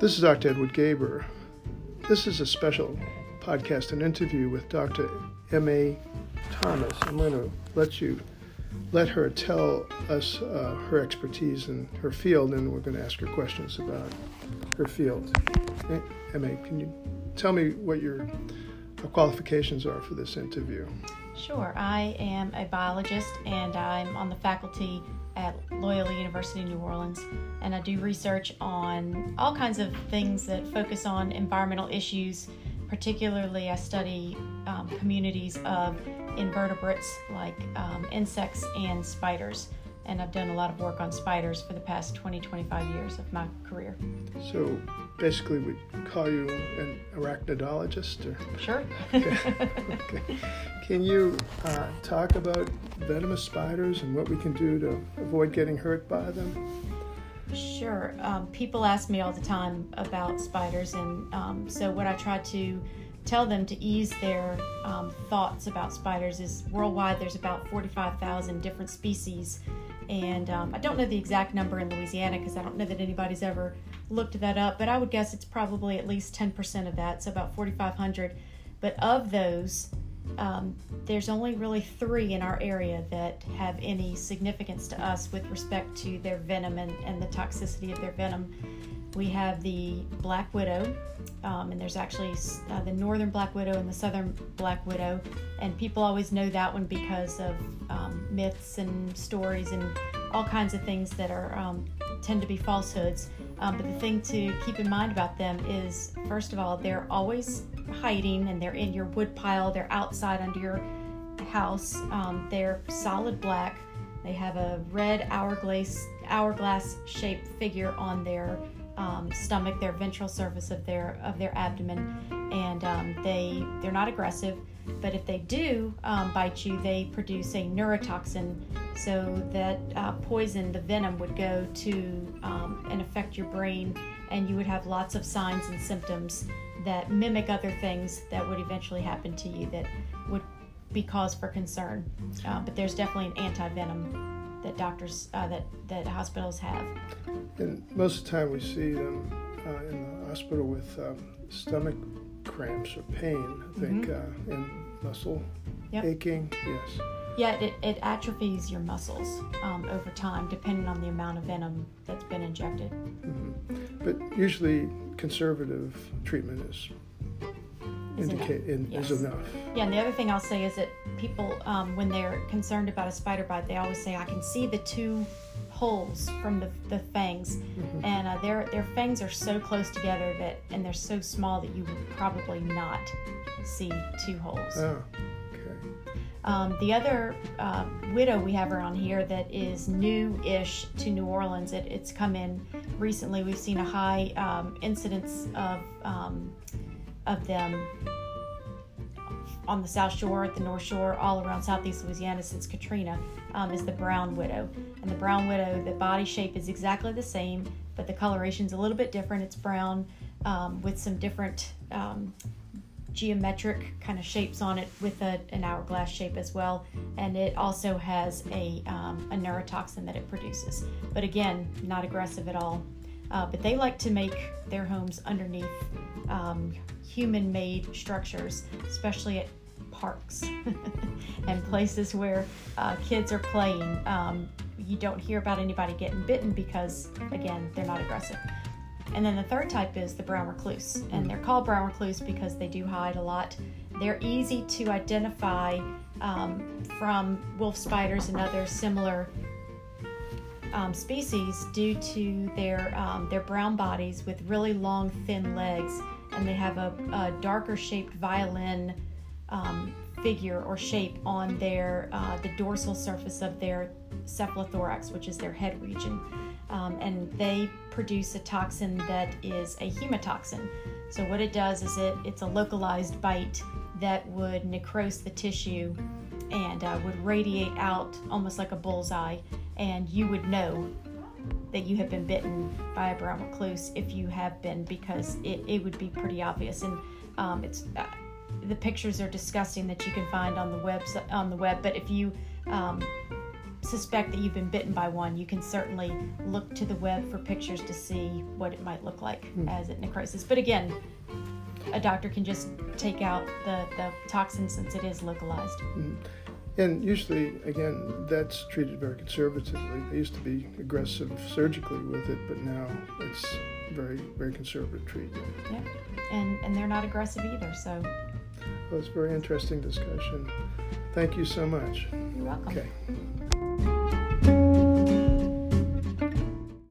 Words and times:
This 0.00 0.14
is 0.14 0.20
Dr. 0.20 0.50
Edward 0.50 0.74
Gaber. 0.74 1.24
This 2.08 2.28
is 2.28 2.40
a 2.40 2.46
special 2.46 2.96
podcast 3.40 3.90
and 3.90 4.00
interview 4.00 4.48
with 4.48 4.68
Dr. 4.68 5.10
M.A. 5.50 5.98
Thomas. 6.52 6.96
I'm 7.02 7.16
going 7.16 7.32
to 7.32 7.50
let 7.74 8.00
you 8.00 8.20
let 8.92 9.08
her 9.08 9.28
tell 9.28 9.86
us 10.08 10.40
uh, 10.40 10.76
her 10.88 11.00
expertise 11.00 11.66
in 11.66 11.88
her 12.00 12.12
field, 12.12 12.54
and 12.54 12.72
we're 12.72 12.78
going 12.78 12.96
to 12.96 13.04
ask 13.04 13.18
her 13.18 13.26
questions 13.26 13.80
about 13.80 14.08
her 14.76 14.86
field. 14.86 15.36
M.A., 16.32 16.56
can 16.64 16.78
you 16.78 16.94
tell 17.34 17.52
me 17.52 17.70
what 17.72 18.00
your 18.00 18.30
qualifications 19.12 19.84
are 19.84 20.00
for 20.02 20.14
this 20.14 20.36
interview? 20.36 20.86
Sure. 21.36 21.72
I 21.76 22.14
am 22.20 22.52
a 22.54 22.66
biologist 22.66 23.32
and 23.46 23.74
I'm 23.74 24.16
on 24.16 24.28
the 24.28 24.36
faculty 24.36 25.02
at 25.38 25.54
Loyola 25.70 26.12
University 26.12 26.64
New 26.64 26.78
Orleans, 26.78 27.20
and 27.62 27.74
I 27.74 27.80
do 27.80 27.98
research 28.00 28.54
on 28.60 29.34
all 29.38 29.54
kinds 29.54 29.78
of 29.78 29.94
things 30.10 30.44
that 30.46 30.66
focus 30.68 31.06
on 31.06 31.30
environmental 31.32 31.88
issues. 31.88 32.48
Particularly, 32.88 33.70
I 33.70 33.76
study 33.76 34.36
um, 34.66 34.88
communities 34.98 35.58
of 35.64 35.96
invertebrates 36.36 37.16
like 37.32 37.56
um, 37.76 38.06
insects 38.10 38.64
and 38.76 39.04
spiders, 39.04 39.68
and 40.06 40.20
I've 40.20 40.32
done 40.32 40.50
a 40.50 40.54
lot 40.54 40.70
of 40.70 40.80
work 40.80 41.00
on 41.00 41.12
spiders 41.12 41.62
for 41.62 41.72
the 41.72 41.80
past 41.80 42.16
20 42.16 42.40
25 42.40 42.94
years 42.96 43.18
of 43.18 43.32
my 43.32 43.46
career. 43.64 43.96
So, 44.50 44.80
basically, 45.18 45.58
we 45.58 45.76
call 46.10 46.30
you 46.30 46.48
an 46.48 47.00
arachnidologist? 47.14 48.24
Or? 48.26 48.58
Sure. 48.58 48.84
okay. 49.12 49.36
okay. 49.92 50.38
Can 50.86 51.02
you 51.02 51.36
uh, 51.64 51.88
talk 52.02 52.36
about 52.36 52.68
venomous 53.00 53.42
spiders 53.42 54.02
and 54.02 54.14
what 54.14 54.28
we 54.28 54.36
can 54.36 54.54
do 54.54 54.78
to 54.78 55.04
avoid 55.20 55.52
getting 55.52 55.76
hurt 55.76 56.08
by 56.08 56.30
them? 56.30 56.88
Sure. 57.54 58.14
Um, 58.20 58.46
people 58.48 58.84
ask 58.84 59.10
me 59.10 59.20
all 59.20 59.32
the 59.32 59.40
time 59.40 59.88
about 59.94 60.40
spiders, 60.40 60.94
and 60.94 61.32
um, 61.34 61.68
so 61.68 61.90
what 61.90 62.06
I 62.06 62.14
try 62.14 62.38
to 62.38 62.82
tell 63.24 63.44
them 63.44 63.66
to 63.66 63.76
ease 63.82 64.12
their 64.20 64.56
um, 64.84 65.10
thoughts 65.28 65.66
about 65.66 65.92
spiders 65.92 66.40
is 66.40 66.64
worldwide 66.70 67.20
there's 67.20 67.34
about 67.34 67.68
45,000 67.68 68.62
different 68.62 68.88
species. 68.88 69.60
And 70.08 70.48
um, 70.48 70.74
I 70.74 70.78
don't 70.78 70.96
know 70.96 71.04
the 71.04 71.16
exact 71.16 71.54
number 71.54 71.80
in 71.80 71.90
Louisiana 71.90 72.38
because 72.38 72.56
I 72.56 72.62
don't 72.62 72.76
know 72.76 72.86
that 72.86 73.00
anybody's 73.00 73.42
ever 73.42 73.74
looked 74.10 74.40
that 74.40 74.56
up, 74.56 74.78
but 74.78 74.88
I 74.88 74.96
would 74.96 75.10
guess 75.10 75.34
it's 75.34 75.44
probably 75.44 75.98
at 75.98 76.06
least 76.06 76.34
10% 76.34 76.88
of 76.88 76.96
that, 76.96 77.22
so 77.22 77.30
about 77.30 77.54
4,500. 77.54 78.36
But 78.80 78.98
of 79.02 79.30
those, 79.30 79.90
um, 80.38 80.74
there's 81.04 81.28
only 81.28 81.54
really 81.54 81.80
three 81.80 82.32
in 82.32 82.42
our 82.42 82.58
area 82.62 83.04
that 83.10 83.42
have 83.56 83.78
any 83.82 84.14
significance 84.14 84.88
to 84.88 85.04
us 85.04 85.30
with 85.32 85.46
respect 85.46 85.96
to 85.98 86.18
their 86.18 86.38
venom 86.38 86.78
and, 86.78 86.92
and 87.04 87.20
the 87.20 87.26
toxicity 87.26 87.92
of 87.92 88.00
their 88.00 88.12
venom. 88.12 88.52
We 89.18 89.28
have 89.30 89.60
the 89.64 89.94
black 90.22 90.54
widow, 90.54 90.94
um, 91.42 91.72
and 91.72 91.80
there's 91.80 91.96
actually 91.96 92.34
uh, 92.70 92.82
the 92.82 92.92
northern 92.92 93.30
black 93.30 93.52
widow 93.52 93.72
and 93.72 93.88
the 93.88 93.92
southern 93.92 94.32
black 94.56 94.86
widow, 94.86 95.20
and 95.60 95.76
people 95.76 96.04
always 96.04 96.30
know 96.30 96.48
that 96.50 96.72
one 96.72 96.84
because 96.84 97.40
of 97.40 97.56
um, 97.90 98.28
myths 98.30 98.78
and 98.78 99.16
stories 99.18 99.72
and 99.72 99.84
all 100.30 100.44
kinds 100.44 100.72
of 100.72 100.84
things 100.84 101.10
that 101.10 101.32
are 101.32 101.58
um, 101.58 101.84
tend 102.22 102.40
to 102.42 102.46
be 102.46 102.56
falsehoods. 102.56 103.30
Um, 103.58 103.76
but 103.76 103.86
the 103.86 103.98
thing 103.98 104.20
to 104.22 104.54
keep 104.64 104.78
in 104.78 104.88
mind 104.88 105.10
about 105.10 105.36
them 105.36 105.58
is, 105.66 106.14
first 106.28 106.52
of 106.52 106.60
all, 106.60 106.76
they're 106.76 107.04
always 107.10 107.64
hiding 108.00 108.46
and 108.46 108.62
they're 108.62 108.74
in 108.74 108.94
your 108.94 109.06
wood 109.06 109.34
pile, 109.34 109.72
they're 109.72 109.88
outside 109.90 110.40
under 110.40 110.60
your 110.60 110.80
house. 111.50 111.96
Um, 112.12 112.46
they're 112.52 112.82
solid 112.88 113.40
black. 113.40 113.80
They 114.22 114.32
have 114.34 114.56
a 114.56 114.80
red 114.92 115.26
hourglass 115.30 116.06
hourglass 116.28 116.98
shaped 117.06 117.48
figure 117.58 117.94
on 117.96 118.22
their 118.22 118.58
um, 118.98 119.30
stomach, 119.32 119.80
their 119.80 119.92
ventral 119.92 120.28
surface 120.28 120.70
of 120.70 120.84
their 120.84 121.18
of 121.22 121.38
their 121.38 121.56
abdomen, 121.56 122.18
and 122.52 122.84
um, 122.84 123.16
they 123.22 123.64
they're 123.80 123.92
not 123.92 124.08
aggressive. 124.08 124.58
But 125.00 125.14
if 125.14 125.24
they 125.26 125.38
do 125.38 125.94
um, 126.02 126.32
bite 126.32 126.64
you, 126.64 126.80
they 126.82 127.08
produce 127.12 127.54
a 127.54 127.64
neurotoxin, 127.64 128.56
so 128.96 129.42
that 129.52 129.78
uh, 129.96 130.12
poison, 130.12 130.72
the 130.72 130.80
venom, 130.80 131.18
would 131.18 131.36
go 131.36 131.66
to 131.74 131.92
um, 132.42 132.86
and 132.90 133.00
affect 133.00 133.36
your 133.36 133.46
brain, 133.46 133.94
and 134.30 134.48
you 134.48 134.56
would 134.56 134.66
have 134.66 134.86
lots 134.86 135.14
of 135.14 135.24
signs 135.24 135.66
and 135.68 135.80
symptoms 135.80 136.46
that 136.84 137.10
mimic 137.10 137.50
other 137.50 137.70
things 137.80 138.22
that 138.30 138.46
would 138.48 138.60
eventually 138.60 139.02
happen 139.02 139.36
to 139.36 139.48
you 139.48 139.66
that 139.66 139.86
would 140.28 140.42
be 140.92 141.02
cause 141.02 141.34
for 141.34 141.48
concern. 141.48 142.04
Uh, 142.46 142.60
but 142.60 142.74
there's 142.74 142.94
definitely 142.94 143.26
an 143.26 143.46
anti 143.46 143.68
venom 143.68 144.47
that 144.62 144.76
doctors 144.76 145.28
uh, 145.34 145.48
that 145.48 145.66
that 145.88 146.06
hospitals 146.06 146.58
have. 146.58 146.84
And 147.58 147.82
most 147.96 148.18
of 148.18 148.24
the 148.24 148.30
time, 148.30 148.52
we 148.52 148.60
see 148.60 148.92
them 148.92 149.30
uh, 149.66 149.84
in 149.88 150.20
the 150.20 150.26
hospital 150.26 150.66
with 150.66 150.98
um, 150.98 151.16
stomach 151.48 151.96
cramps 152.44 152.96
or 152.96 153.02
pain. 153.14 153.62
I 153.76 153.80
think 153.80 154.06
mm-hmm. 154.06 154.50
Uh, 154.50 154.54
and 154.54 154.70
muscle 155.02 155.42
yep. 155.92 156.04
aching. 156.04 156.52
Yes. 156.66 157.00
Yeah, 157.36 157.54
it, 157.60 157.74
it 157.84 157.98
atrophies 158.02 158.68
your 158.68 158.80
muscles 158.80 159.44
um, 159.62 159.88
over 159.88 160.10
time, 160.10 160.48
depending 160.48 160.88
on 160.88 161.00
the 161.00 161.06
amount 161.06 161.38
of 161.38 161.44
venom 161.44 161.86
that's 162.04 162.24
been 162.24 162.42
injected. 162.42 162.90
Mm-hmm. 162.90 164.04
But 164.04 164.36
usually, 164.36 164.88
conservative 165.16 165.96
treatment 166.24 166.68
is 166.68 166.88
is 168.18 168.28
indicate 168.28 168.64
enough. 168.64 168.68
In, 168.68 168.92
yes. 168.92 169.10
is 169.10 169.22
enough. 169.24 169.38
Yeah, 169.74 169.84
and 169.84 169.92
the 169.92 169.98
other 169.98 170.12
thing 170.12 170.30
I'll 170.30 170.40
say 170.40 170.64
is 170.64 170.74
that 170.76 170.88
people, 171.16 171.56
um, 171.64 171.96
when 171.96 172.08
they're 172.08 172.40
concerned 172.48 172.88
about 172.88 173.08
a 173.08 173.12
spider 173.12 173.44
bite, 173.44 173.66
they 173.66 173.76
always 173.76 174.02
say, 174.02 174.16
"I 174.16 174.24
can 174.24 174.42
see 174.42 174.66
the 174.66 174.78
two 174.78 175.24
holes 175.70 176.30
from 176.42 176.60
the, 176.60 176.70
the 176.88 176.98
fangs," 176.98 177.56
mm-hmm. 177.56 178.04
and 178.04 178.26
uh, 178.28 178.38
their 178.42 178.66
their 178.66 178.84
fangs 178.94 179.22
are 179.22 179.30
so 179.30 179.60
close 179.60 179.90
together 179.90 180.34
that, 180.38 180.60
and 180.70 180.84
they're 180.84 180.92
so 180.92 181.20
small 181.20 181.60
that 181.60 181.74
you 181.74 181.84
would 181.84 182.10
probably 182.16 182.60
not 182.60 183.00
see 183.64 183.92
two 184.26 184.38
holes. 184.38 184.76
Oh. 184.76 185.02
Um, 186.44 186.78
the 186.80 186.94
other 186.94 187.34
uh, 187.58 187.84
widow 188.14 188.38
we 188.38 188.52
have 188.52 188.72
around 188.72 188.94
here 188.94 189.22
that 189.26 189.52
is 189.52 189.86
new-ish 189.86 190.86
to 190.96 191.10
New 191.10 191.26
Orleans, 191.26 191.74
it, 191.74 191.84
it's 191.90 192.10
come 192.10 192.34
in 192.34 192.64
recently. 192.98 193.42
We've 193.42 193.58
seen 193.58 193.76
a 193.76 193.84
high 193.84 194.32
um, 194.36 194.78
incidence 194.80 195.48
of 195.54 195.80
um, 196.04 196.50
of 197.28 197.46
them 197.46 197.86
on 199.68 199.82
the 199.82 199.88
South 199.88 200.12
Shore, 200.12 200.48
the 200.48 200.60
North 200.60 200.82
Shore, 200.82 201.14
all 201.14 201.44
around 201.44 201.62
Southeast 201.62 202.04
Louisiana 202.04 202.42
since 202.42 202.66
Katrina. 202.66 203.18
Um, 203.54 203.70
is 203.70 203.84
the 203.84 203.92
brown 203.92 204.34
widow, 204.34 204.68
and 205.02 205.10
the 205.10 205.14
brown 205.14 205.46
widow, 205.46 205.82
the 205.84 205.92
body 205.92 206.24
shape 206.24 206.56
is 206.56 206.68
exactly 206.68 207.12
the 207.12 207.22
same, 207.22 207.70
but 207.96 208.06
the 208.06 208.12
coloration 208.12 208.66
is 208.66 208.72
a 208.72 208.76
little 208.76 208.96
bit 208.96 209.12
different. 209.12 209.42
It's 209.42 209.56
brown 209.56 210.06
um, 210.44 210.80
with 210.82 210.98
some 210.98 211.16
different 211.18 211.72
um, 211.92 212.32
geometric 213.12 213.98
kind 214.00 214.18
of 214.18 214.24
shapes 214.24 214.62
on 214.62 214.78
it 214.78 214.88
with 215.00 215.20
a, 215.22 215.40
an 215.50 215.64
hourglass 215.64 216.10
shape 216.10 216.36
as 216.36 216.54
well. 216.54 216.86
And 217.16 217.36
it 217.36 217.56
also 217.56 217.98
has 217.98 218.44
a, 218.52 218.82
um, 218.86 219.28
a 219.32 219.36
neurotoxin 219.36 220.04
that 220.06 220.14
it 220.14 220.28
produces. 220.28 220.84
But 221.12 221.24
again, 221.24 221.68
not 221.82 222.04
aggressive 222.04 222.48
at 222.48 222.54
all. 222.54 222.82
Uh, 223.30 223.46
but 223.46 223.62
they 223.62 223.76
like 223.76 223.98
to 223.98 224.10
make 224.10 224.50
their 224.68 224.84
homes 224.84 225.20
underneath 225.26 225.66
um, 226.28 226.72
human 227.06 227.50
made 227.52 227.94
structures, 227.94 228.64
especially 228.86 229.38
at 229.38 229.48
parks 229.90 230.42
and 231.48 231.64
places 231.64 232.14
where 232.14 232.44
uh, 232.76 232.96
kids 233.04 233.32
are 233.32 233.38
playing. 233.38 234.00
Um, 234.06 234.48
you 234.78 234.96
don't 234.96 235.18
hear 235.18 235.38
about 235.38 235.58
anybody 235.58 235.92
getting 235.94 236.24
bitten 236.26 236.52
because, 236.52 237.08
again, 237.32 237.70
they're 237.74 237.84
not 237.84 238.00
aggressive. 238.00 238.38
And 239.14 239.24
then 239.24 239.36
the 239.36 239.42
third 239.42 239.70
type 239.70 239.96
is 239.96 240.14
the 240.14 240.22
brown 240.22 240.48
recluse. 240.48 241.02
And 241.10 241.28
they're 241.28 241.38
called 241.38 241.64
brown 241.64 241.86
recluse 241.86 242.20
because 242.20 242.56
they 242.56 242.68
do 242.68 242.86
hide 242.86 243.16
a 243.16 243.22
lot. 243.22 243.56
They're 244.00 244.18
easy 244.20 244.62
to 244.62 244.90
identify 244.90 245.80
um, 246.20 246.82
from 246.98 247.38
wolf 247.58 247.76
spiders 247.76 248.28
and 248.28 248.38
other 248.38 248.66
similar 248.66 249.28
um, 250.72 250.94
species 250.94 251.66
due 251.72 251.94
to 251.94 252.50
their, 252.56 252.94
um, 252.96 253.28
their 253.28 253.40
brown 253.40 253.76
bodies 253.76 254.24
with 254.26 254.40
really 254.42 254.72
long, 254.72 255.10
thin 255.26 255.54
legs. 255.54 256.00
And 256.32 256.46
they 256.46 256.54
have 256.54 256.78
a, 256.78 256.92
a 257.12 257.32
darker 257.40 257.76
shaped 257.76 258.14
violin 258.14 258.94
um, 259.48 259.94
figure 260.22 260.62
or 260.62 260.76
shape 260.76 261.18
on 261.24 261.58
their 261.58 262.08
uh, 262.12 262.36
the 262.38 262.50
dorsal 262.56 262.94
surface 262.94 263.40
of 263.40 263.58
their 263.58 263.90
cephalothorax, 264.26 265.12
which 265.12 265.26
is 265.26 265.38
their 265.38 265.52
head 265.52 265.80
region 265.80 266.20
um, 266.70 266.96
and 267.00 267.30
they 267.38 267.68
produce 267.90 268.34
a 268.34 268.38
toxin 268.40 268.98
that 269.08 269.34
is 269.42 269.76
a 269.80 269.90
hemotoxin. 269.90 270.68
So 271.10 271.24
what 271.24 271.40
it 271.40 271.52
does 271.52 271.82
is 271.82 271.96
it 271.96 272.14
it's 272.24 272.42
a 272.42 272.46
localized 272.46 273.20
bite 273.20 273.62
that 274.00 274.26
would 274.28 274.62
necrose 274.62 275.22
the 275.22 275.30
tissue 275.30 275.94
and 276.50 276.82
uh, 276.84 276.98
would 277.04 277.24
radiate 277.24 277.76
out 277.76 278.16
almost 278.30 278.58
like 278.58 278.72
a 278.72 278.76
bullseye, 278.76 279.36
and 279.76 280.08
you 280.08 280.26
would 280.28 280.48
know 280.48 280.90
that 281.72 281.80
you 281.80 281.96
have 281.96 282.08
been 282.08 282.26
bitten 282.26 282.74
by 282.94 283.10
a 283.10 283.18
brown 283.18 283.42
recluse 283.42 283.92
if 283.94 284.12
you 284.12 284.26
have 284.26 284.60
been 284.62 284.84
because 284.84 285.36
it, 285.44 285.62
it 285.66 285.82
would 285.84 285.98
be 285.98 286.08
pretty 286.08 286.42
obvious 286.42 286.82
and 286.82 286.98
um, 287.36 287.62
it's 287.64 287.84
uh, 287.96 288.04
the 288.64 288.74
pictures 288.74 289.20
are 289.20 289.28
disgusting 289.28 289.86
that 289.86 290.04
you 290.06 290.12
can 290.12 290.26
find 290.30 290.58
on 290.58 290.72
the 290.72 290.78
web 290.78 291.02
on 291.30 291.50
the 291.50 291.56
web 291.56 291.80
but 291.82 291.94
if 291.94 292.10
you 292.10 292.32
um, 292.66 293.02
suspect 293.82 294.30
that 294.32 294.38
you've 294.40 294.54
been 294.54 294.68
bitten 294.68 294.92
by 294.92 295.08
one, 295.08 295.36
you 295.36 295.46
can 295.46 295.62
certainly 295.62 296.12
look 296.44 296.74
to 296.74 296.84
the 296.84 296.96
web 296.96 297.30
for 297.30 297.38
pictures 297.38 297.82
to 297.82 297.92
see 297.92 298.28
what 298.56 298.72
it 298.72 298.82
might 298.82 299.02
look 299.04 299.22
like 299.22 299.44
Hmm. 299.54 299.68
as 299.68 299.88
it 299.88 300.00
necroses 300.00 300.46
But 300.46 300.58
again, 300.58 300.92
a 301.92 302.00
doctor 302.00 302.28
can 302.28 302.44
just 302.44 302.68
take 302.96 303.22
out 303.22 303.46
the, 303.64 303.86
the 303.96 304.12
toxin 304.28 304.68
since 304.68 304.94
it 304.94 305.04
is 305.04 305.22
localized. 305.22 305.78
Mm. 305.96 306.16
And 306.78 307.04
usually, 307.04 307.60
again, 307.64 308.26
that's 308.28 308.64
treated 308.68 309.00
very 309.00 309.16
conservatively. 309.16 310.00
They 310.10 310.16
used 310.16 310.34
to 310.34 310.40
be 310.40 310.68
aggressive 310.78 311.32
surgically 311.52 311.98
with 311.98 312.28
it, 312.30 312.38
but 312.46 312.58
now 312.58 312.86
it's 313.20 313.44
very, 313.92 314.16
very 314.36 314.52
conservative 314.52 315.04
treatment. 315.04 315.44
Yeah. 315.72 315.80
And 316.30 316.58
and 316.62 316.76
they're 316.76 316.86
not 316.86 317.04
aggressive 317.04 317.44
either, 317.44 317.74
so 317.74 318.00
Well, 318.90 319.00
it's 319.00 319.08
a 319.08 319.12
very 319.12 319.34
interesting 319.34 319.80
discussion. 319.80 320.50
Thank 321.14 321.36
you 321.36 321.44
so 321.44 321.66
much. 321.66 322.06
you're 322.36 322.44
welcome. 322.44 322.68
Okay. 322.68 322.86